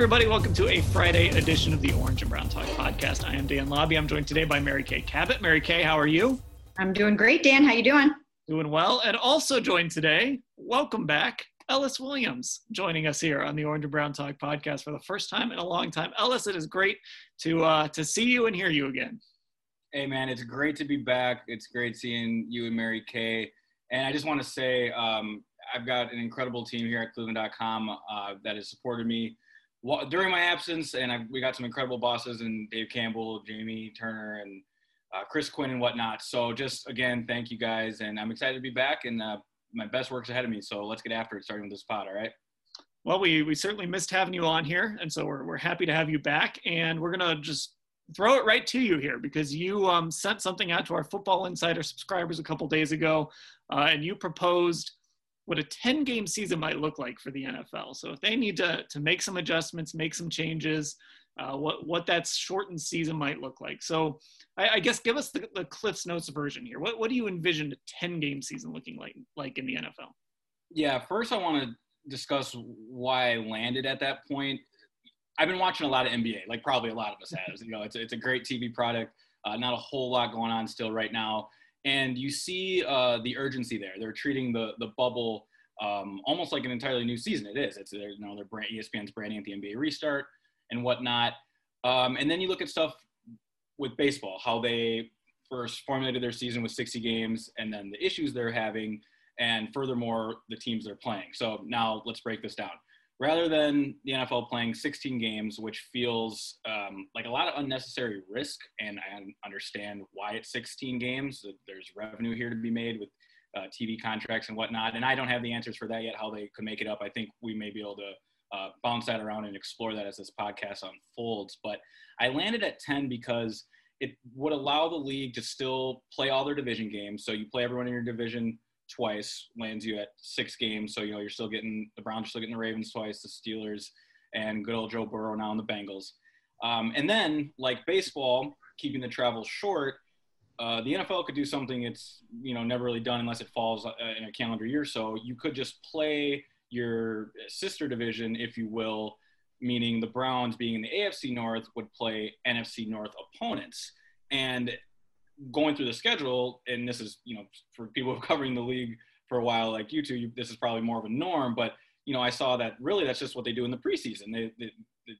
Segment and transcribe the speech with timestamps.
[0.00, 3.22] Everybody, welcome to a Friday edition of the Orange and Brown Talk podcast.
[3.22, 3.98] I am Dan Labbe.
[3.98, 5.42] I'm joined today by Mary Kay Cabot.
[5.42, 6.40] Mary Kay, how are you?
[6.78, 7.64] I'm doing great, Dan.
[7.64, 8.10] How you doing?
[8.48, 9.02] Doing well.
[9.04, 13.92] And also joined today, welcome back, Ellis Williams, joining us here on the Orange and
[13.92, 16.12] Brown Talk podcast for the first time in a long time.
[16.18, 16.96] Ellis, it is great
[17.42, 19.20] to uh, to see you and hear you again.
[19.92, 21.42] Hey man, it's great to be back.
[21.46, 23.52] It's great seeing you and Mary Kay.
[23.92, 27.90] And I just want to say, um, I've got an incredible team here at Cleveland.com
[27.90, 27.96] uh,
[28.44, 29.36] that has supported me
[30.08, 34.40] during my absence, and I, we got some incredible bosses and Dave Campbell, Jamie Turner,
[34.42, 34.62] and
[35.14, 36.22] uh, Chris Quinn and whatnot.
[36.22, 39.38] So just again, thank you guys, and I'm excited to be back, and uh,
[39.72, 40.60] my best work's ahead of me.
[40.60, 42.06] So let's get after it, starting with this pod.
[42.08, 42.32] All right.
[43.04, 45.94] Well, we we certainly missed having you on here, and so we're we're happy to
[45.94, 47.74] have you back, and we're gonna just
[48.14, 51.46] throw it right to you here because you um, sent something out to our Football
[51.46, 53.30] Insider subscribers a couple days ago,
[53.72, 54.92] uh, and you proposed
[55.50, 57.96] what a 10 game season might look like for the NFL.
[57.96, 60.94] So if they need to, to make some adjustments, make some changes,
[61.40, 63.82] uh, what, what that shortened season might look like.
[63.82, 64.20] So
[64.56, 66.78] I, I guess give us the, the Cliff's Notes version here.
[66.78, 70.12] What, what do you envision a 10 game season looking like, like in the NFL?
[70.70, 71.74] Yeah, first I want to
[72.08, 72.54] discuss
[72.88, 74.60] why I landed at that point.
[75.40, 77.60] I've been watching a lot of NBA, like probably a lot of us have.
[77.60, 79.12] You know, it's, it's a great TV product.
[79.44, 81.48] Uh, not a whole lot going on still right now
[81.84, 83.92] and you see uh, the urgency there.
[83.98, 85.46] They're treating the the bubble
[85.80, 87.46] um, almost like an entirely new season.
[87.46, 87.76] It is.
[87.76, 90.26] It's you know their brand, ESPN's branding at the NBA restart
[90.70, 91.34] and whatnot.
[91.84, 92.94] Um, and then you look at stuff
[93.78, 95.10] with baseball, how they
[95.48, 99.00] first formulated their season with 60 games, and then the issues they're having,
[99.38, 101.30] and furthermore the teams they're playing.
[101.32, 102.70] So now let's break this down
[103.20, 108.22] rather than the NFL playing 16 games, which feels um, like a lot of unnecessary
[108.28, 108.58] risk.
[108.80, 111.44] And I understand why it's 16 games.
[111.68, 113.10] There's revenue here to be made with
[113.56, 114.96] uh, TV contracts and whatnot.
[114.96, 117.00] And I don't have the answers for that yet, how they could make it up.
[117.02, 118.12] I think we may be able to
[118.56, 121.58] uh, bounce that around and explore that as this podcast unfolds.
[121.62, 121.78] But
[122.20, 123.66] I landed at 10 because
[124.00, 127.26] it would allow the league to still play all their division games.
[127.26, 128.58] So you play everyone in your division
[128.94, 130.94] twice lands you at six games.
[130.94, 133.28] So, you know, you're still getting the Browns, are still getting the Ravens twice, the
[133.28, 133.88] Steelers,
[134.34, 136.12] and good old Joe Burrow now in the Bengals.
[136.62, 139.96] Um, and then, like baseball, keeping the travel short,
[140.58, 143.86] uh, the NFL could do something it's you know never really done unless it falls
[143.86, 144.84] uh, in a calendar year.
[144.84, 149.16] So you could just play your sister division, if you will,
[149.60, 153.92] meaning the Browns being in the AFC North would play NFC North opponents.
[154.30, 154.70] And
[155.52, 157.44] going through the schedule, and this is, you know,
[157.74, 158.96] for people covering the league
[159.28, 161.54] for a while, like you two, you, this is probably more of a norm.
[161.54, 161.72] But
[162.06, 164.32] you know, I saw that really that's just what they do in the preseason.
[164.32, 164.72] They, they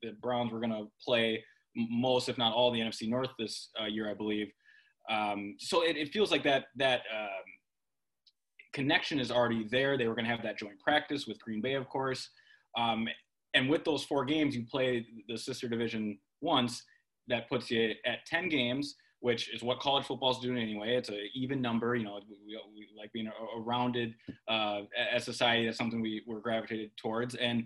[0.02, 1.42] the Browns were going to play
[1.76, 4.48] most, if not all, the NFC North this uh, year, I believe.
[5.08, 7.28] Um, so it, it, feels like that that um,
[8.72, 9.96] connection is already there.
[9.96, 12.28] They were going to have that joint practice with Green Bay, of course.
[12.78, 13.08] Um,
[13.54, 16.82] and with those four games, you play the sister division once.
[17.28, 20.96] That puts you at 10 games which is what college football is doing anyway.
[20.96, 21.94] It's an even number.
[21.94, 24.14] You know, we, we like being a, a rounded
[24.48, 24.80] uh,
[25.12, 25.66] as society.
[25.66, 27.34] That's something we, we're gravitated towards.
[27.34, 27.64] And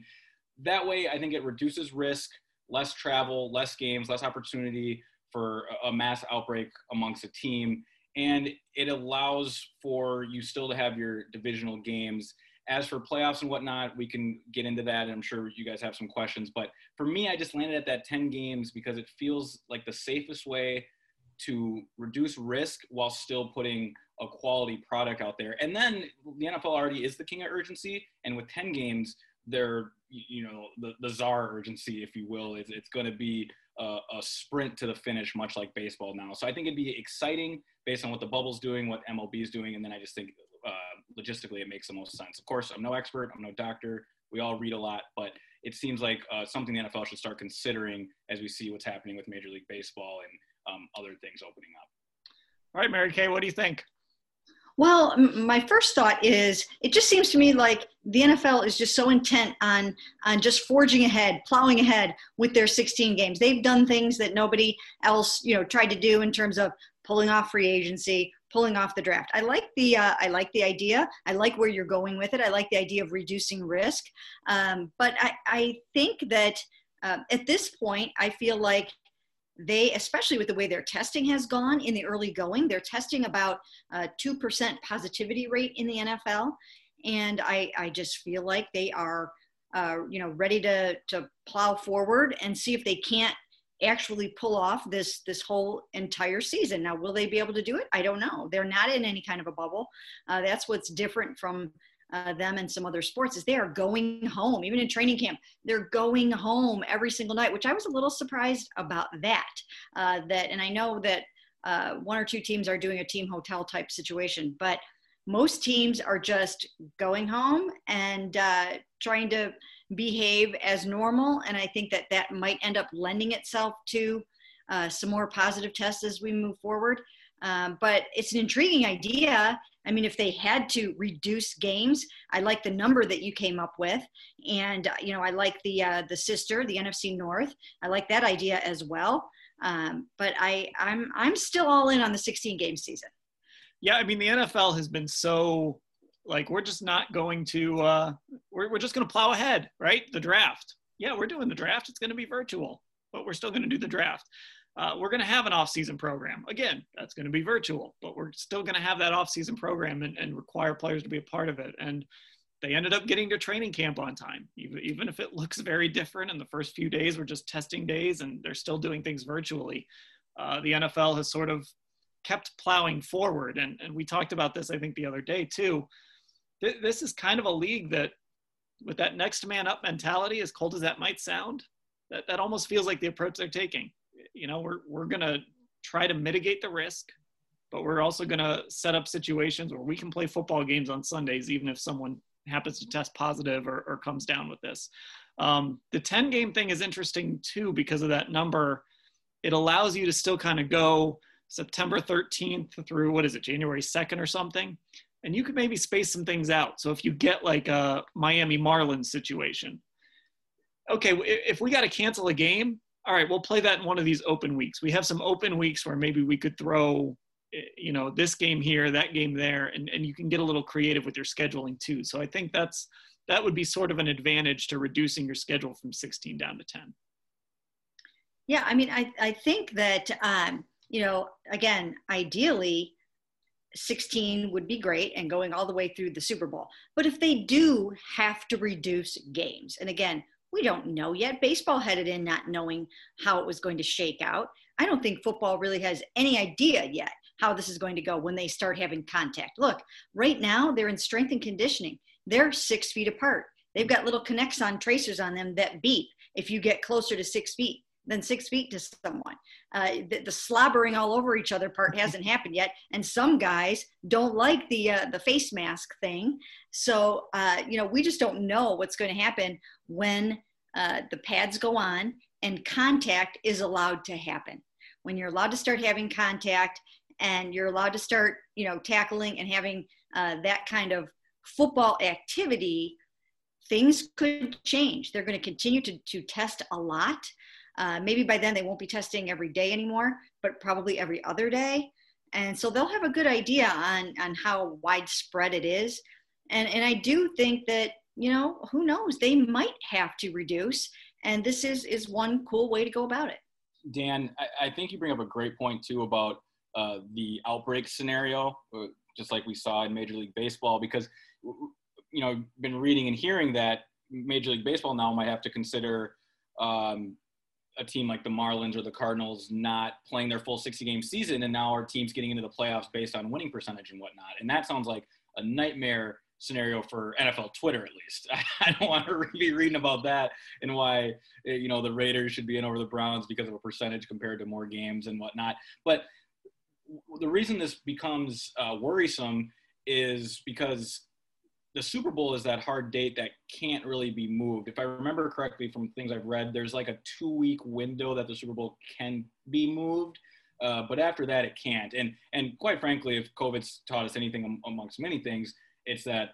[0.63, 2.31] that way, I think it reduces risk,
[2.69, 7.85] less travel, less games, less opportunity for a mass outbreak amongst a team.
[8.17, 12.35] And it allows for you still to have your divisional games.
[12.69, 15.03] As for playoffs and whatnot, we can get into that.
[15.05, 16.51] And I'm sure you guys have some questions.
[16.55, 19.93] But for me, I just landed at that 10 games because it feels like the
[19.93, 20.87] safest way
[21.47, 25.57] to reduce risk while still putting a quality product out there.
[25.61, 26.05] And then
[26.39, 29.17] the NFL already is the king of urgency, and with 10 games,
[29.47, 33.51] they're you know the, the czar urgency, if you will, is it's going to be
[33.79, 36.33] a, a, sprint to the finish, much like baseball now.
[36.33, 39.51] So I think it'd be exciting based on what the bubble's doing, what MLB is
[39.51, 40.31] doing, and then I just think
[40.67, 42.39] uh, logistically it makes the most sense.
[42.39, 44.07] Of course, I'm no expert, I'm no doctor.
[44.33, 45.33] We all read a lot, but
[45.63, 49.17] it seems like uh, something the NFL should start considering as we see what's happening
[49.17, 50.39] with Major League Baseball and
[50.71, 51.89] um, other things opening up.
[52.75, 53.85] All right, Mary Kay, what do you think?
[54.77, 58.97] Well, my first thought is it just seems to me like the NFL is just
[58.97, 59.95] so intent on
[60.25, 63.39] on just forging ahead, plowing ahead with their 16 games.
[63.39, 66.73] They've done things that nobody else, you know, tried to do in terms of
[67.05, 69.31] pulling off free agency, pulling off the draft.
[69.33, 71.09] I like the uh, I like the idea.
[71.25, 72.41] I like where you're going with it.
[72.41, 74.05] I like the idea of reducing risk.
[74.49, 76.59] Um, but I, I think that
[77.05, 78.91] uh, at this point, I feel like
[79.59, 83.25] they, especially with the way their testing has gone in the early going, they're testing
[83.25, 83.59] about
[83.93, 86.53] a 2% positivity rate in the NFL.
[87.05, 89.31] And I, I just feel like they are,
[89.75, 93.35] uh, you know, ready to, to plow forward and see if they can't
[93.83, 96.83] actually pull off this this whole entire season.
[96.83, 97.89] Now will they be able to do it?
[97.93, 98.49] I don't know.
[98.51, 99.89] They're not in any kind of a bubble.
[100.29, 101.73] Uh, that's what's different from
[102.13, 104.65] uh, them and some other sports is they are going home.
[104.65, 108.11] Even in training camp they're going home every single night which i was a little
[108.11, 109.51] surprised about that
[109.97, 111.23] uh, that and i know that
[111.65, 114.79] uh, one or two teams are doing a team hotel type situation but
[115.27, 116.69] most teams are just
[116.99, 119.51] going home and uh, trying to
[119.97, 124.23] behave as normal and i think that that might end up lending itself to
[124.71, 127.01] uh, some more positive tests as we move forward
[127.45, 132.41] um, but it's an intriguing idea I mean, if they had to reduce games, I
[132.41, 134.03] like the number that you came up with,
[134.49, 137.55] and uh, you know, I like the uh, the sister, the NFC North.
[137.83, 139.29] I like that idea as well.
[139.63, 143.09] Um, but I, I'm I'm still all in on the 16 game season.
[143.81, 145.81] Yeah, I mean, the NFL has been so
[146.27, 148.13] like we're just not going to uh,
[148.51, 150.03] we're we're just going to plow ahead, right?
[150.13, 150.77] The draft.
[150.99, 151.89] Yeah, we're doing the draft.
[151.89, 152.81] It's going to be virtual,
[153.13, 154.27] but we're still going to do the draft.
[154.77, 156.45] Uh, we're going to have an off-season program.
[156.49, 160.03] Again, that's going to be virtual, but we're still going to have that off-season program
[160.03, 161.75] and, and, require players to be a part of it.
[161.79, 162.05] And
[162.61, 165.87] they ended up getting to training camp on time, even, even if it looks very
[165.87, 166.31] different.
[166.31, 169.87] And the first few days were just testing days, and they're still doing things virtually.
[170.37, 171.69] Uh, the NFL has sort of
[172.25, 175.87] kept plowing forward, and, and we talked about this, I think, the other day too.
[176.61, 178.11] Th- this is kind of a league that,
[178.85, 181.63] with that next man up mentality, as cold as that might sound,
[182.11, 183.91] that, that almost feels like the approach they're taking
[184.33, 185.39] you know, we're, we're going to
[185.83, 187.11] try to mitigate the risk,
[187.71, 191.03] but we're also going to set up situations where we can play football games on
[191.03, 192.17] Sundays, even if someone
[192.47, 194.91] happens to test positive or, or comes down with this.
[195.39, 198.85] Um, the 10 game thing is interesting too because of that number.
[199.43, 201.19] It allows you to still kind of go
[201.49, 204.77] September 13th through what is it, January 2nd or something.
[205.25, 206.81] And you could maybe space some things out.
[206.81, 209.81] So if you get like a Miami Marlins situation,
[210.91, 213.99] okay, if we got to cancel a game, all right, we'll play that in one
[213.99, 214.83] of these open weeks.
[214.83, 217.17] We have some open weeks where maybe we could throw,
[217.53, 220.45] eh, you know, this game here, that game there, and, and you can get a
[220.45, 222.03] little creative with your scheduling too.
[222.03, 222.89] So I think that's
[223.29, 226.65] that would be sort of an advantage to reducing your schedule from 16 down to
[226.65, 226.93] 10.
[228.47, 232.93] Yeah, I mean, I, I think that, um, you know, again, ideally,
[233.75, 236.69] 16 would be great and going all the way through the Super Bowl.
[236.95, 240.23] But if they do have to reduce games, and again,
[240.55, 241.41] we don't know yet.
[241.41, 242.87] Baseball headed in not knowing
[243.23, 244.47] how it was going to shake out.
[244.79, 247.11] I don't think football really has any idea yet
[247.41, 249.59] how this is going to go when they start having contact.
[249.59, 249.83] Look,
[250.15, 251.99] right now they're in strength and conditioning.
[252.27, 253.47] They're six feet apart.
[253.75, 256.07] They've got little Kinexon tracers on them that beep
[256.37, 259.37] if you get closer to six feet than six feet to someone.
[259.75, 263.85] Uh, the, the, slobbering all over each other part hasn't happened yet, and some guys
[264.09, 266.39] don't like the uh, the face mask thing.
[266.71, 270.39] So uh, you know, we just don't know what's going to happen when
[270.77, 274.63] uh, the pads go on and contact is allowed to happen.
[275.03, 276.81] When you're allowed to start having contact
[277.21, 281.09] and you're allowed to start, you know, tackling and having uh, that kind of
[281.45, 282.97] football activity,
[283.69, 285.13] things could change.
[285.13, 287.25] They're going to continue to, to test a lot.
[287.77, 291.51] Uh, maybe by then they won't be testing every day anymore, but probably every other
[291.51, 291.91] day.
[292.33, 296.01] And so they'll have a good idea on, on how widespread it is.
[296.51, 300.91] And, and I do think that, you know, who knows, they might have to reduce.
[301.25, 303.39] And this is, is one cool way to go about it.
[303.93, 306.37] Dan, I, I think you bring up a great point too about
[306.75, 311.09] uh, the outbreak scenario, uh, just like we saw in Major League Baseball, because,
[311.43, 316.15] you know, been reading and hearing that Major League Baseball now might have to consider
[316.61, 317.17] um,
[317.79, 321.43] a team like the Marlins or the Cardinals not playing their full 60 game season,
[321.43, 324.35] and now our team's getting into the playoffs based on winning percentage and whatnot.
[324.41, 325.05] And that sounds like
[325.37, 328.29] a nightmare scenario for NFL Twitter, at least.
[328.61, 331.13] I don't want to be reading about that and why
[331.47, 334.07] eh, you know the Raiders should be in over the Browns because of a percentage
[334.09, 335.57] compared to more games and whatnot.
[335.85, 336.03] But
[337.19, 339.51] the reason this becomes uh, worrisome
[339.87, 341.03] is because
[341.75, 344.69] the Super Bowl is that hard date that can't really be moved.
[344.69, 348.29] If I remember correctly from things I've read, there's like a two week window that
[348.29, 350.19] the Super Bowl can be moved.
[350.63, 351.93] Uh, but after that, it can't.
[351.95, 355.53] And and quite frankly, if COVID's taught us anything amongst many things,
[355.85, 356.31] it's that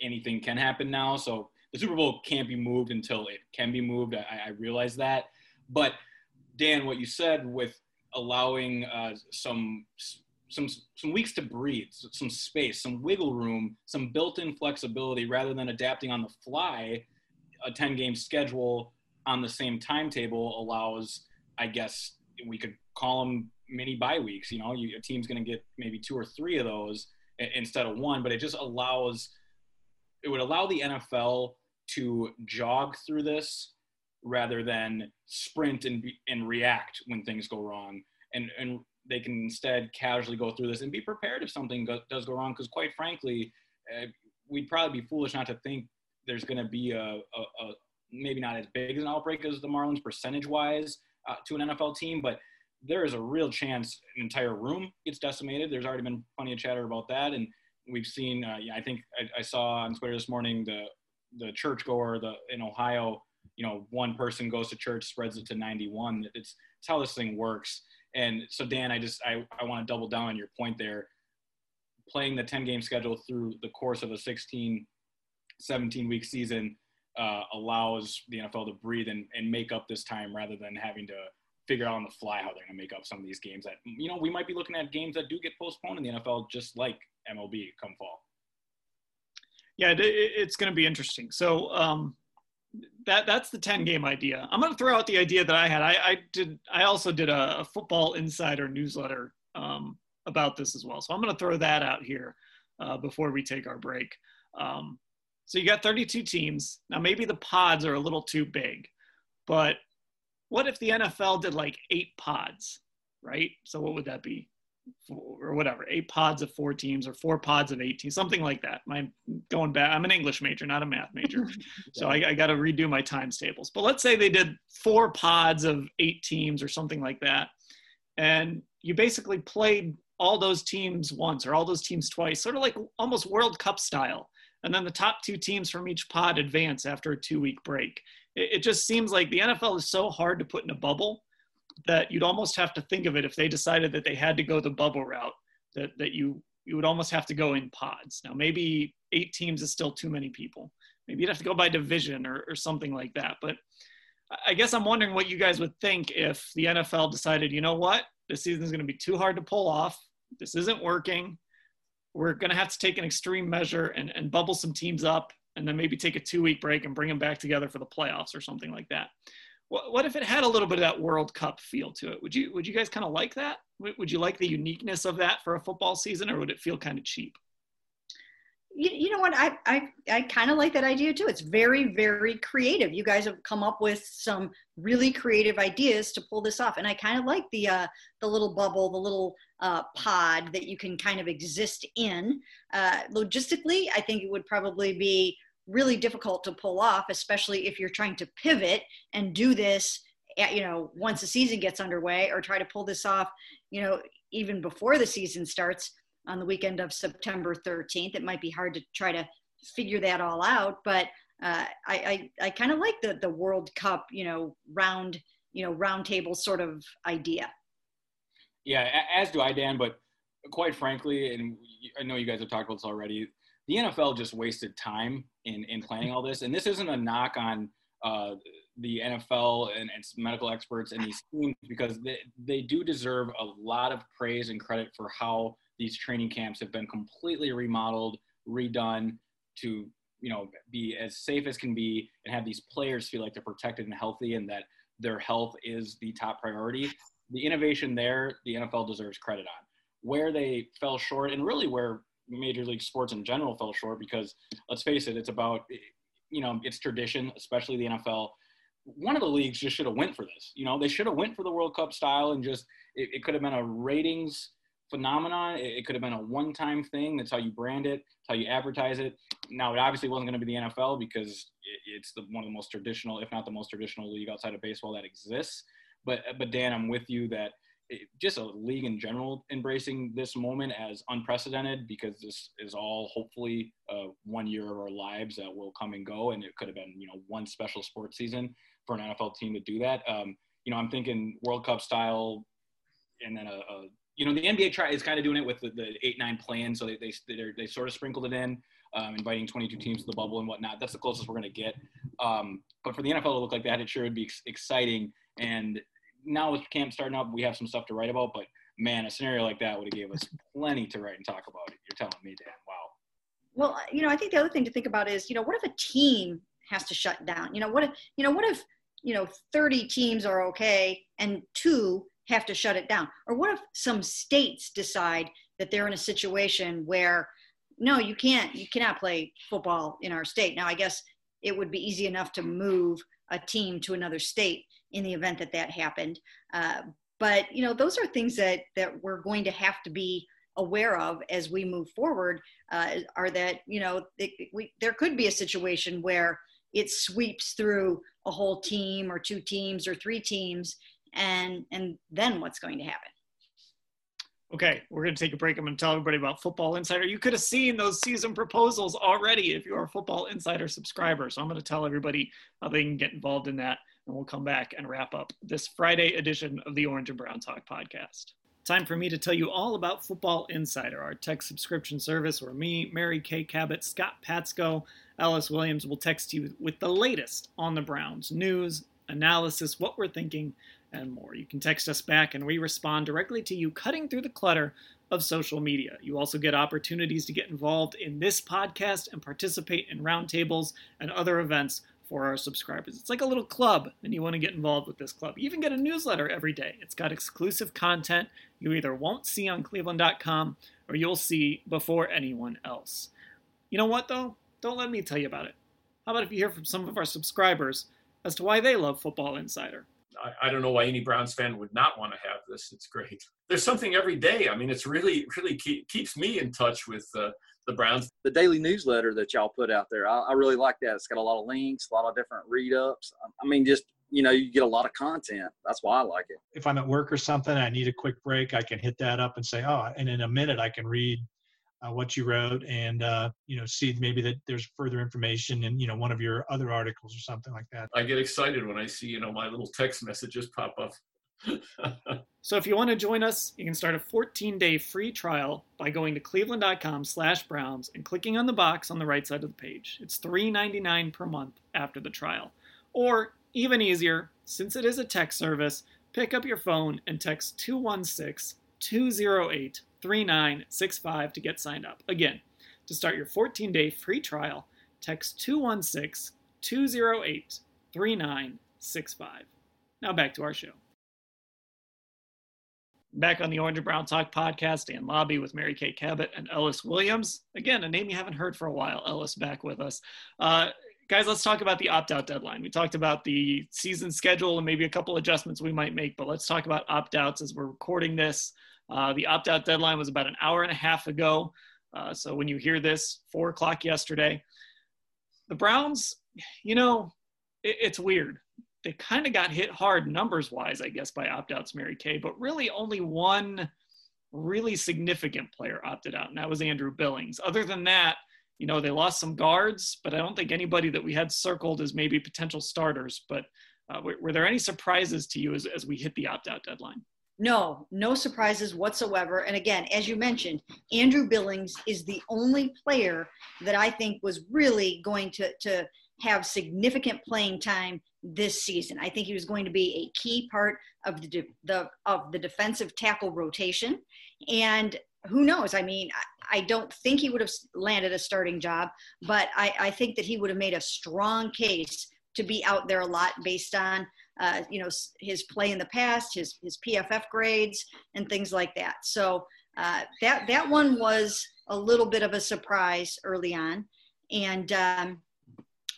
[0.00, 1.16] anything can happen now.
[1.16, 4.14] So the Super Bowl can't be moved until it can be moved.
[4.14, 5.24] I, I realize that.
[5.68, 5.92] But
[6.56, 7.78] Dan, what you said with
[8.14, 9.84] allowing uh, some
[10.50, 15.68] some some weeks to breathe, some space, some wiggle room, some built-in flexibility, rather than
[15.68, 17.04] adapting on the fly,
[17.66, 18.92] a 10-game schedule
[19.26, 21.26] on the same timetable allows,
[21.58, 22.12] I guess,
[22.46, 24.50] we could call them mini bye weeks.
[24.50, 27.08] You know, you, a team's going to get maybe two or three of those
[27.54, 29.30] instead of one, but it just allows
[30.22, 31.54] it would allow the NFL
[31.94, 33.74] to jog through this
[34.24, 38.02] rather than sprint and and react when things go wrong
[38.34, 42.00] and and they can instead casually go through this and be prepared if something go,
[42.10, 43.52] does go wrong because quite frankly
[43.96, 44.06] uh,
[44.48, 45.86] we'd probably be foolish not to think
[46.26, 47.72] there's going to be a, a, a,
[48.12, 50.98] maybe not as big an outbreak as the marlins percentage wise
[51.28, 52.38] uh, to an nfl team but
[52.82, 55.70] there is a real chance an entire room gets decimated.
[55.70, 57.48] There's already been plenty of chatter about that, and
[57.90, 58.44] we've seen.
[58.44, 60.84] Uh, yeah, I think I, I, saw on Twitter this morning the
[61.38, 63.22] the churchgoer the in Ohio.
[63.56, 66.24] You know, one person goes to church, spreads it to 91.
[66.34, 67.82] It's it's how this thing works.
[68.18, 71.06] And so, Dan, I just I, I want to double down on your point there.
[72.08, 74.86] Playing the 10 game schedule through the course of a 16,
[75.60, 76.76] 17 week season
[77.16, 81.06] uh, allows the NFL to breathe and, and make up this time rather than having
[81.06, 81.14] to
[81.68, 83.64] figure out on the fly how they're going to make up some of these games
[83.64, 86.18] that you know we might be looking at games that do get postponed in the
[86.18, 86.98] NFL just like
[87.30, 88.24] MLB come fall.
[89.76, 91.30] Yeah, it's going to be interesting.
[91.30, 92.16] So um,
[93.06, 94.48] that that's the ten game idea.
[94.50, 95.82] I'm going to throw out the idea that I had.
[95.82, 96.58] I, I did.
[96.72, 101.00] I also did a, a Football Insider newsletter um, about this as well.
[101.00, 102.34] So I'm going to throw that out here
[102.80, 104.14] uh, before we take our break.
[104.58, 104.98] Um,
[105.46, 106.80] so you got 32 teams.
[106.90, 108.86] Now maybe the pods are a little too big,
[109.46, 109.76] but
[110.50, 112.80] what if the NFL did like eight pods,
[113.22, 113.50] right?
[113.64, 114.48] So what would that be?
[115.10, 118.60] Or whatever, eight pods of four teams or four pods of eight teams, something like
[118.62, 118.82] that.
[118.90, 119.12] I'm
[119.50, 119.94] going back.
[119.94, 121.48] I'm an English major, not a math major.
[121.94, 123.70] so I, I got to redo my times tables.
[123.70, 127.48] But let's say they did four pods of eight teams or something like that.
[128.16, 132.62] And you basically played all those teams once or all those teams twice, sort of
[132.62, 134.28] like almost World Cup style.
[134.64, 138.00] And then the top two teams from each pod advance after a two week break
[138.38, 141.22] it, it just seems like the NFL is so hard to put in a bubble
[141.86, 144.42] that you'd almost have to think of it if they decided that they had to
[144.42, 145.32] go the bubble route
[145.74, 148.20] that, that you you would almost have to go in pods.
[148.24, 150.70] Now maybe eight teams is still too many people.
[151.06, 153.36] Maybe you'd have to go by division or, or something like that.
[153.40, 153.56] But
[154.46, 157.74] i guess i'm wondering what you guys would think if the nfl decided you know
[157.74, 158.02] what?
[158.28, 159.98] This season is going to be too hard to pull off.
[160.38, 161.38] This isn't working.
[162.12, 165.32] We're going to have to take an extreme measure and, and bubble some teams up
[165.56, 167.86] and then maybe take a two week break and bring them back together for the
[167.86, 169.08] playoffs or something like that.
[169.68, 172.22] What, what if it had a little bit of that World Cup feel to it?
[172.22, 173.58] Would you would you guys kind of like that?
[173.80, 176.78] Would you like the uniqueness of that for a football season, or would it feel
[176.78, 177.36] kind of cheap?
[178.78, 181.94] you, you know what i i, I kind of like that idea too it's very
[181.94, 186.60] very creative you guys have come up with some really creative ideas to pull this
[186.60, 187.86] off and i kind of like the uh,
[188.20, 192.40] the little bubble the little uh, pod that you can kind of exist in
[192.72, 195.36] uh, logistically i think it would probably be
[195.68, 198.82] really difficult to pull off especially if you're trying to pivot
[199.12, 200.00] and do this
[200.38, 203.28] at, you know once the season gets underway or try to pull this off
[203.70, 204.00] you know
[204.32, 205.92] even before the season starts
[206.28, 208.14] on the weekend of September 13th.
[208.14, 209.26] It might be hard to try to
[209.74, 211.06] figure that all out, but
[211.42, 215.20] uh, I, I, I kind of like the, the World Cup, you know, round,
[215.52, 217.50] you know, round table sort of idea.
[218.64, 219.78] Yeah, as do I, Dan.
[219.78, 219.98] But
[220.50, 221.56] quite frankly, and
[221.98, 223.28] I know you guys have talked about this already,
[223.66, 226.42] the NFL just wasted time in, in planning all this.
[226.42, 227.68] And this isn't a knock on
[228.04, 228.34] uh,
[228.80, 233.44] the NFL and, and medical experts and these teams because they, they do deserve a
[233.58, 239.16] lot of praise and credit for how these training camps have been completely remodeled, redone
[239.60, 239.86] to
[240.20, 243.42] you know be as safe as can be and have these players feel like they're
[243.42, 244.64] protected and healthy and that
[245.00, 246.90] their health is the top priority.
[247.30, 249.66] The innovation there, the NFL deserves credit on.
[250.02, 254.34] Where they fell short, and really where Major League Sports in general fell short, because
[254.68, 255.62] let's face it, it's about
[256.30, 258.28] you know it's tradition, especially the NFL.
[258.84, 260.52] One of the leagues just should have went for this.
[260.54, 263.24] You know, they should have went for the World Cup style and just it, it
[263.24, 264.50] could have been a ratings
[264.90, 265.56] phenomenon.
[265.56, 267.16] It, it could have been a one-time thing.
[267.16, 268.02] That's how you brand it.
[268.28, 269.16] How you advertise it.
[269.50, 272.48] Now, it obviously wasn't going to be the NFL because it, it's the, one of
[272.48, 275.64] the most traditional, if not the most traditional league outside of baseball that exists.
[276.04, 277.52] But but Dan, I'm with you that
[278.20, 283.72] just a league in general embracing this moment as unprecedented because this is all hopefully
[283.90, 286.74] uh, one year of our lives that will come and go, and it could have
[286.74, 288.54] been you know one special sports season
[288.86, 290.02] for an NFL team to do that.
[290.08, 292.44] Um, you know, I'm thinking World Cup style,
[293.24, 295.60] and then a, a you know, the NBA try is kind of doing it with
[295.60, 297.12] the, the eight nine plan, so they they
[297.56, 298.58] they sort of sprinkled it in,
[298.94, 300.80] um, inviting 22 teams to the bubble and whatnot.
[300.80, 301.74] That's the closest we're going to get.
[302.20, 305.12] Um, but for the NFL to look like that, it sure would be ex- exciting.
[305.38, 305.80] And
[306.28, 308.30] now with camp starting up, we have some stuff to write about.
[308.34, 308.44] But
[308.78, 311.68] man, a scenario like that would have gave us plenty to write and talk about.
[311.68, 312.52] You're telling me, Dan.
[312.66, 312.74] Wow.
[313.54, 315.42] Well, uh, you know, I think the other thing to think about is, you know,
[315.42, 317.54] what if a team has to shut down?
[317.54, 318.62] You know, what if, you know, what if,
[319.02, 323.08] you know, 30 teams are okay and two have to shut it down?
[323.26, 327.28] Or what if some states decide that they're in a situation where
[327.80, 330.56] no, you can't, you cannot play football in our state.
[330.56, 331.00] Now, I guess
[331.42, 335.38] it would be easy enough to move a team to another state in the event
[335.38, 336.18] that that happened.
[336.52, 336.82] Uh,
[337.20, 340.26] but you know, those are things that that we're going to have to be
[340.56, 342.40] aware of as we move forward.
[342.70, 346.38] Uh, are that you know it, we, there could be a situation where
[346.72, 350.76] it sweeps through a whole team or two teams or three teams,
[351.14, 353.10] and and then what's going to happen?
[354.54, 355.58] Okay, we're going to take a break.
[355.58, 357.04] I'm going to tell everybody about Football Insider.
[357.04, 361.28] You could have seen those season proposals already if you're a Football Insider subscriber.
[361.28, 362.30] So I'm going to tell everybody
[362.62, 363.78] how they can get involved in that.
[364.08, 367.40] And we'll come back and wrap up this Friday edition of the Orange and Brown
[367.40, 368.32] Talk podcast.
[368.64, 372.54] Time for me to tell you all about Football Insider, our tech subscription service where
[372.54, 374.84] me, Mary Kay Cabot, Scott Patsko,
[375.18, 380.08] Ellis Williams will text you with the latest on the Browns news, analysis, what we're
[380.08, 380.54] thinking,
[380.90, 381.34] and more.
[381.34, 384.72] You can text us back and we respond directly to you, cutting through the clutter
[385.10, 385.98] of social media.
[386.00, 391.10] You also get opportunities to get involved in this podcast and participate in roundtables and
[391.10, 392.96] other events for our subscribers.
[392.96, 395.36] It's like a little club, and you want to get involved with this club.
[395.36, 396.76] You even get a newsletter every day.
[396.80, 398.28] It's got exclusive content
[398.60, 400.56] you either won't see on cleveland.com
[400.88, 403.10] or you'll see before anyone else.
[403.70, 404.36] You know what, though?
[404.60, 405.54] Don't let me tell you about it.
[406.06, 407.86] How about if you hear from some of our subscribers
[408.24, 409.86] as to why they love Football Insider?
[410.22, 412.70] I, I, don't know why any Browns fan would not want to have this.
[412.72, 413.22] It's great.
[413.48, 414.48] There's something every day.
[414.48, 417.30] I mean, it's really, really keep, keeps me in touch with uh,
[417.66, 418.10] the Browns.
[418.24, 420.94] The daily newsletter that y'all put out there, I, I really like that.
[420.94, 423.12] It's got a lot of links, a lot of different read ups.
[423.42, 425.50] I mean, just you know, you get a lot of content.
[425.66, 426.38] That's why I like it.
[426.54, 428.54] If I'm at work or something, I need a quick break.
[428.54, 431.18] I can hit that up and say, oh, and in a minute I can read
[431.86, 435.78] uh, what you wrote and uh, you know see maybe that there's further information in
[435.78, 437.88] you know one of your other articles or something like that.
[437.94, 440.92] I get excited when I see you know my little text messages pop up.
[442.42, 445.88] so if you want to join us, you can start a 14-day free trial by
[445.88, 449.50] going to cleveland.com slash browns and clicking on the box on the right side of
[449.50, 450.00] the page.
[450.02, 452.50] It's $3.99 per month after the trial.
[452.92, 457.56] Or even easier, since it is a text service, pick up your phone and text
[457.60, 462.02] 216 208 3965 to get signed up.
[462.08, 462.40] Again,
[462.86, 464.66] to start your 14 day free trial,
[465.00, 467.60] text 216 208
[467.92, 469.42] 3965.
[470.02, 470.72] Now back to our show.
[473.14, 476.48] Back on the Orange and Brown Talk podcast and Labbe with Mary Kay Cabot and
[476.52, 477.42] Ellis Williams.
[477.56, 479.02] Again, a name you haven't heard for a while.
[479.06, 480.00] Ellis back with us.
[480.38, 480.68] Uh,
[481.08, 482.62] guys, let's talk about the opt out deadline.
[482.62, 486.28] We talked about the season schedule and maybe a couple adjustments we might make, but
[486.28, 488.52] let's talk about opt outs as we're recording this.
[488.90, 491.52] Uh, the opt out deadline was about an hour and a half ago.
[491.94, 494.42] Uh, so when you hear this, four o'clock yesterday,
[495.48, 496.14] the Browns,
[496.62, 497.12] you know,
[497.62, 498.38] it, it's weird.
[498.84, 502.18] They kind of got hit hard numbers wise, I guess, by opt outs, Mary Kay,
[502.18, 503.68] but really only one
[504.32, 507.40] really significant player opted out, and that was Andrew Billings.
[507.44, 508.16] Other than that,
[508.58, 511.80] you know, they lost some guards, but I don't think anybody that we had circled
[511.80, 513.24] as maybe potential starters.
[513.28, 513.44] But
[513.88, 516.64] uh, were, were, there any surprises to you as, as we hit the opt out
[516.64, 517.02] deadline?
[517.38, 519.44] No, no surprises whatsoever.
[519.44, 520.60] And again, as you mentioned,
[520.92, 523.28] Andrew Billings is the only player
[523.62, 525.86] that I think was really going to, to
[526.20, 528.98] have significant playing time this season.
[529.00, 532.32] I think he was going to be a key part of the, de- the of
[532.32, 534.00] the defensive tackle rotation.
[534.52, 535.74] And who knows?
[535.74, 536.10] I mean,
[536.50, 538.88] I, I don't think he would have landed a starting job,
[539.28, 542.88] but I, I think that he would have made a strong case to be out
[542.88, 544.06] there a lot based on
[544.40, 544.88] uh, you know
[545.20, 548.96] his play in the past, his his PFF grades, and things like that.
[549.02, 549.46] So
[549.76, 553.84] uh, that that one was a little bit of a surprise early on,
[554.30, 555.22] and um,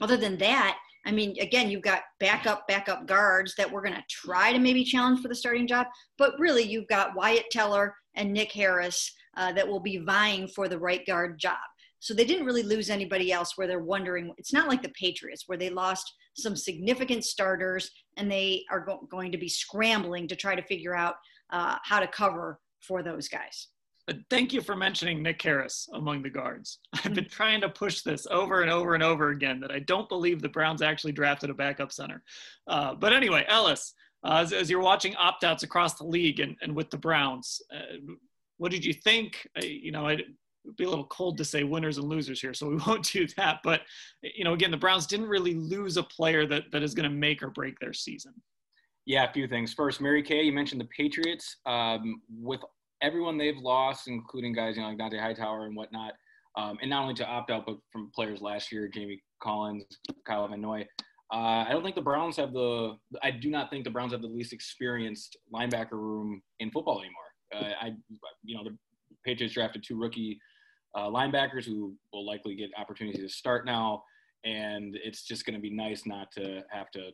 [0.00, 4.04] other than that, I mean, again, you've got backup, backup guards that we're going to
[4.08, 5.86] try to maybe challenge for the starting job,
[6.18, 10.68] but really you've got Wyatt Teller and Nick Harris uh, that will be vying for
[10.68, 11.58] the right guard job.
[12.00, 14.32] So they didn't really lose anybody else where they're wondering.
[14.38, 19.06] It's not like the Patriots where they lost some significant starters and they are go-
[19.10, 21.14] going to be scrambling to try to figure out
[21.50, 23.68] uh, how to cover for those guys.
[24.06, 26.78] But Thank you for mentioning Nick Harris among the guards.
[27.04, 30.08] I've been trying to push this over and over and over again that I don't
[30.08, 32.22] believe the Browns actually drafted a backup center.
[32.66, 36.56] Uh, but anyway, Ellis, uh, as, as, you're watching opt outs across the league and,
[36.60, 37.96] and with the Browns, uh,
[38.56, 39.46] what did you think?
[39.62, 40.08] you know,
[40.64, 43.26] it'd be a little cold to say winners and losers here, so we won't do
[43.36, 43.60] that.
[43.64, 43.82] But,
[44.22, 47.14] you know, again, the Browns didn't really lose a player that, that is going to
[47.14, 48.32] make or break their season.
[49.06, 49.72] Yeah, a few things.
[49.72, 51.56] First, Mary Kay, you mentioned the Patriots.
[51.66, 52.60] Um, with
[53.02, 56.12] everyone they've lost, including guys you know like Dont'a Hightower and whatnot,
[56.56, 59.84] um, and not only to opt out, but from players last year, Jamie Collins,
[60.26, 60.86] Kyle Van Noy.
[61.32, 62.96] Uh, I don't think the Browns have the.
[63.22, 67.22] I do not think the Browns have the least experienced linebacker room in football anymore.
[67.54, 67.92] Uh, I,
[68.44, 68.76] you know, the
[69.24, 70.38] Patriots drafted two rookie
[70.94, 74.02] uh, linebackers who will likely get opportunities to start now,
[74.44, 77.10] and it's just going to be nice not to have to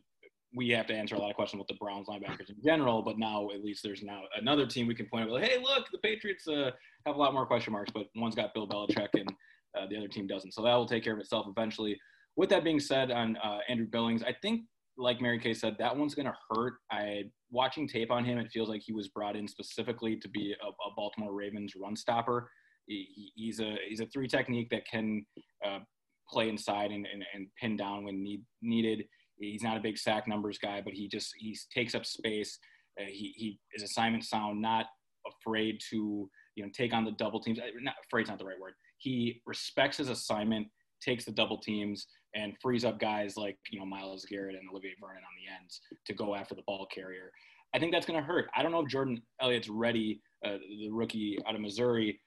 [0.55, 3.19] we have to answer a lot of questions with the Browns linebackers in general, but
[3.19, 5.99] now at least there's now another team we can point out like, hey, look, the
[5.99, 6.71] Patriots uh,
[7.05, 9.29] have a lot more question marks, but one's got Bill Belichick and
[9.77, 10.55] uh, the other team doesn't.
[10.55, 11.99] So that will take care of itself eventually.
[12.37, 14.63] With that being said, on uh, Andrew Billings, I think,
[14.97, 16.75] like Mary Kay said, that one's going to hurt.
[16.91, 20.55] I watching tape on him, it feels like he was brought in specifically to be
[20.63, 22.51] a, a Baltimore Ravens run stopper.
[22.87, 25.25] He, he's a he's a three technique that can
[25.65, 25.81] uh,
[26.29, 29.05] play inside and, and, and pin down when need, needed.
[29.39, 32.59] He's not a big sack numbers guy, but he just he takes up space.
[33.01, 34.87] Uh, he he is assignment sound, not
[35.27, 37.59] afraid to you know take on the double teams.
[37.59, 38.75] Uh, not afraid's not the right word.
[38.99, 40.69] He respects his assignment,
[41.03, 44.95] takes the double teams, and frees up guys like you know Myles Garrett and Olivier
[45.01, 47.31] Vernon on the ends to go after the ball carrier.
[47.75, 48.47] I think that's going to hurt.
[48.57, 52.21] I don't know if Jordan Elliott's ready, uh, the rookie out of Missouri,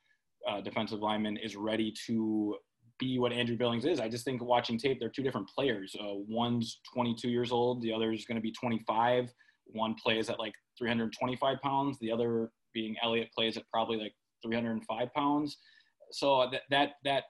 [0.47, 2.55] uh, defensive lineman, is ready to
[2.99, 3.99] be what Andrew Billings is.
[3.99, 5.95] I just think watching tape, they're two different players.
[5.99, 9.31] Uh, one's 22 years old, the other is going to be 25.
[9.67, 15.13] One plays at like 325 pounds, the other being Elliott plays at probably like 305
[15.13, 15.57] pounds.
[16.11, 17.23] So that that that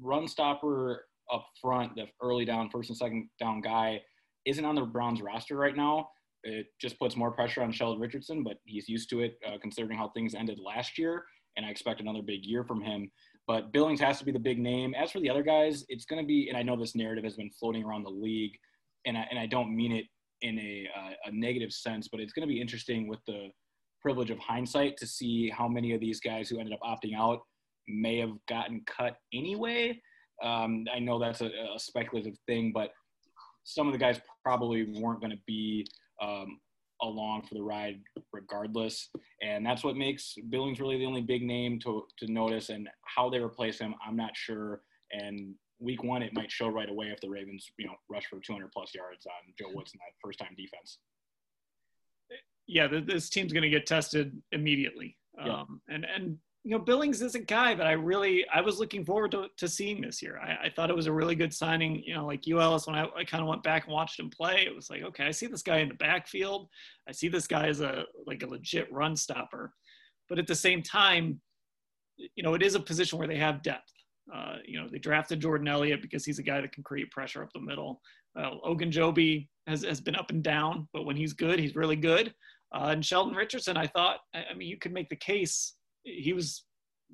[0.00, 4.00] run stopper up front, the early down, first and second down guy,
[4.44, 6.08] isn't on the Browns roster right now.
[6.42, 9.96] It just puts more pressure on Sheldon Richardson, but he's used to it uh, considering
[9.96, 11.24] how things ended last year.
[11.56, 13.10] And I expect another big year from him.
[13.46, 14.94] But Billings has to be the big name.
[14.94, 17.36] As for the other guys, it's going to be, and I know this narrative has
[17.36, 18.52] been floating around the league,
[19.06, 20.06] and I, and I don't mean it
[20.40, 23.48] in a, uh, a negative sense, but it's going to be interesting with the
[24.00, 27.40] privilege of hindsight to see how many of these guys who ended up opting out
[27.88, 29.98] may have gotten cut anyway.
[30.42, 32.90] Um, I know that's a, a, speculative thing, but
[33.64, 35.86] some of the guys probably weren't going to be
[36.20, 36.58] um,
[37.08, 38.00] along for the ride
[38.32, 39.08] regardless.
[39.42, 42.68] And that's what makes Billings really the only big name to, to notice.
[42.68, 44.82] And how they replace him, I'm not sure.
[45.12, 48.40] And week one, it might show right away if the Ravens, you know, rush for
[48.40, 50.98] 200 plus yards on Joe Woods in that first time defense.
[52.66, 55.16] Yeah, this team's going to get tested immediately.
[55.36, 55.60] Yeah.
[55.60, 59.04] Um, and, and you know, Billings is a guy that I really I was looking
[59.04, 60.40] forward to, to seeing this year.
[60.42, 62.02] I, I thought it was a really good signing.
[62.02, 64.64] You know, like Ellis, when I, I kind of went back and watched him play,
[64.66, 66.68] it was like, okay, I see this guy in the backfield.
[67.06, 69.74] I see this guy as a like a legit run stopper.
[70.30, 71.38] But at the same time,
[72.16, 73.92] you know, it is a position where they have depth.
[74.34, 77.42] Uh, you know, they drafted Jordan Elliott because he's a guy that can create pressure
[77.42, 78.00] up the middle.
[78.38, 82.34] Ogunjobi has, has been up and down, but when he's good, he's really good.
[82.74, 85.74] Uh, and Sheldon Richardson, I thought, I, I mean, you could make the case
[86.04, 86.64] he was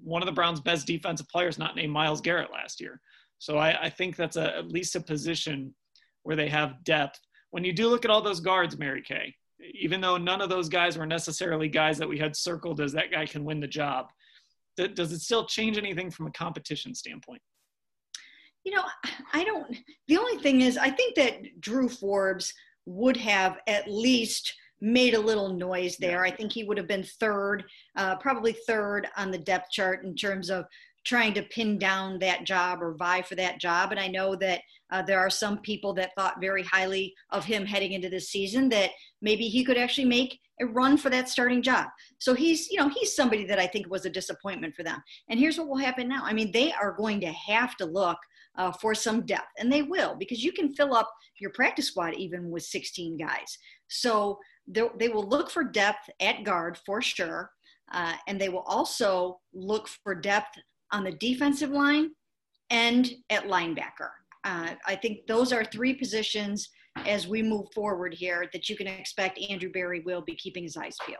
[0.02, 3.00] one of the Browns' best defensive players, not named Myles Garrett last year.
[3.38, 5.74] So I, I think that's a, at least a position
[6.24, 7.18] where they have depth.
[7.50, 9.34] When you do look at all those guards, Mary Kay,
[9.74, 13.10] even though none of those guys were necessarily guys that we had circled as that
[13.10, 14.10] guy can win the job,
[14.76, 17.42] th- does it still change anything from a competition standpoint?
[18.64, 18.84] You know,
[19.32, 19.76] I don't.
[20.08, 22.52] The only thing is, I think that Drew Forbes
[22.86, 26.24] would have at least– made a little noise there.
[26.24, 27.64] I think he would have been third,
[27.96, 30.64] uh, probably third on the depth chart in terms of
[31.04, 33.90] trying to pin down that job or vie for that job.
[33.90, 37.64] And I know that uh, there are some people that thought very highly of him
[37.64, 38.90] heading into this season that
[39.22, 41.86] maybe he could actually make a run for that starting job.
[42.18, 45.02] So he's, you know, he's somebody that I think was a disappointment for them.
[45.28, 46.22] And here's what will happen now.
[46.22, 48.18] I mean, they are going to have to look
[48.56, 52.14] uh, for some depth, and they will because you can fill up your practice squad
[52.14, 53.56] even with 16 guys.
[53.88, 57.50] So they will look for depth at guard for sure.
[57.92, 60.56] Uh, and they will also look for depth
[60.92, 62.10] on the defensive line
[62.70, 64.10] and at linebacker.
[64.44, 66.68] uh, I think those are three positions
[67.06, 70.76] as we move forward here that you can expect Andrew Berry will be keeping his
[70.76, 71.18] eyes peeled.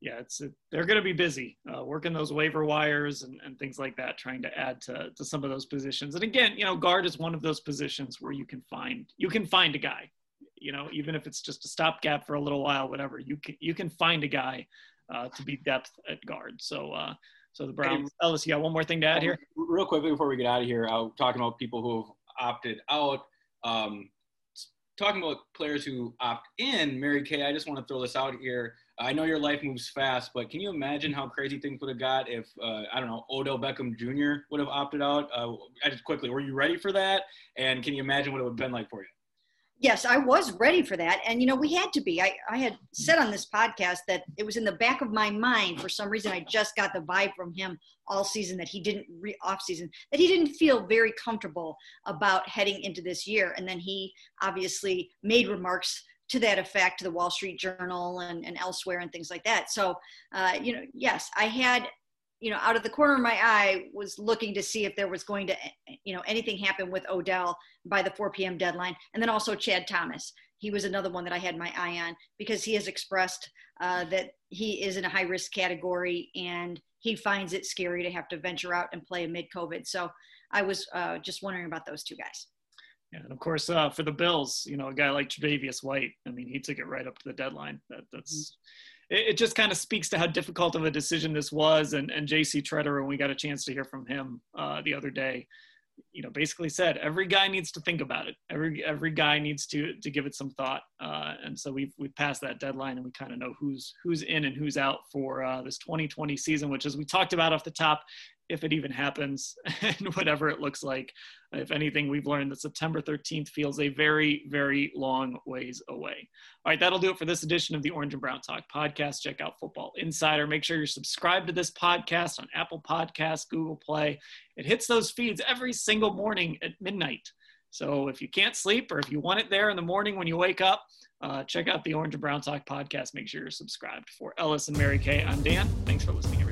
[0.00, 3.78] Yeah, it's they're going to be busy uh, working those waiver wires and, and things
[3.78, 6.14] like that, trying to add to, to some of those positions.
[6.14, 9.28] And again, you know, guard is one of those positions where you can find you
[9.28, 10.10] can find a guy,
[10.58, 13.18] you know, even if it's just a stopgap for a little while, whatever.
[13.18, 14.66] You can you can find a guy
[15.12, 16.60] uh, to be depth at guard.
[16.60, 17.14] So uh,
[17.52, 18.10] so the Browns.
[18.22, 19.38] Ellis, you got one more thing to add here?
[19.56, 22.04] Real quickly before we get out of here, I was talking about people who
[22.38, 23.20] have opted out.
[23.64, 24.10] Um,
[24.98, 28.34] talking about players who opt in, Mary Kay, I just want to throw this out
[28.40, 28.74] here.
[28.98, 31.98] I know your life moves fast, but can you imagine how crazy things would have
[31.98, 34.44] got if uh, I don't know Odell Beckham Jr.
[34.50, 35.28] would have opted out?
[35.34, 35.52] Uh,
[35.90, 37.22] just quickly, were you ready for that?
[37.58, 39.08] And can you imagine what it would have been like for you?
[39.78, 41.20] Yes, I was ready for that.
[41.26, 42.22] And, you know, we had to be.
[42.22, 45.30] I, I had said on this podcast that it was in the back of my
[45.30, 45.82] mind.
[45.82, 49.06] For some reason, I just got the vibe from him all season that he didn't,
[49.20, 53.54] re- off season, that he didn't feel very comfortable about heading into this year.
[53.58, 58.46] And then he obviously made remarks to that effect, to the Wall Street Journal and,
[58.46, 59.70] and elsewhere and things like that.
[59.70, 59.94] So,
[60.34, 61.86] uh, you know, yes, I had
[62.40, 65.08] you know, out of the corner of my eye was looking to see if there
[65.08, 65.56] was going to,
[66.04, 68.58] you know, anything happen with Odell by the 4 p.m.
[68.58, 68.94] deadline.
[69.14, 70.32] And then also Chad Thomas.
[70.58, 74.04] He was another one that I had my eye on because he has expressed uh,
[74.06, 78.28] that he is in a high risk category and he finds it scary to have
[78.28, 79.86] to venture out and play amid COVID.
[79.86, 80.10] So
[80.52, 82.48] I was uh, just wondering about those two guys.
[83.12, 86.10] Yeah, and of course, uh, for the Bills, you know, a guy like Tre'Davious White,
[86.26, 87.80] I mean, he took it right up to the deadline.
[87.88, 88.56] That, that's mm-hmm
[89.10, 91.92] it, it just kind of speaks to how difficult of a decision this was.
[91.92, 94.94] And, and JC Tretter, when we got a chance to hear from him uh, the
[94.94, 95.46] other day,
[96.12, 98.36] you know, basically said every guy needs to think about it.
[98.50, 100.82] Every every guy needs to to give it some thought.
[101.00, 104.22] Uh, and so we've we've passed that deadline, and we kind of know who's who's
[104.22, 107.64] in and who's out for uh, this 2020 season, which, as we talked about off
[107.64, 108.02] the top,
[108.48, 111.12] if it even happens and whatever it looks like.
[111.52, 116.28] If anything, we've learned that September 13th feels a very, very long ways away.
[116.64, 119.22] All right, that'll do it for this edition of the Orange and Brown Talk podcast.
[119.22, 120.46] Check out Football Insider.
[120.46, 124.20] Make sure you're subscribed to this podcast on Apple Podcasts, Google Play.
[124.56, 127.30] It hits those feeds every single morning at midnight.
[127.70, 130.26] So if you can't sleep or if you want it there in the morning when
[130.26, 130.82] you wake up,
[131.20, 133.14] uh, check out the Orange and Brown Talk podcast.
[133.14, 134.10] Make sure you're subscribed.
[134.10, 135.66] For Ellis and Mary Kay, I'm Dan.
[135.84, 136.45] Thanks for listening.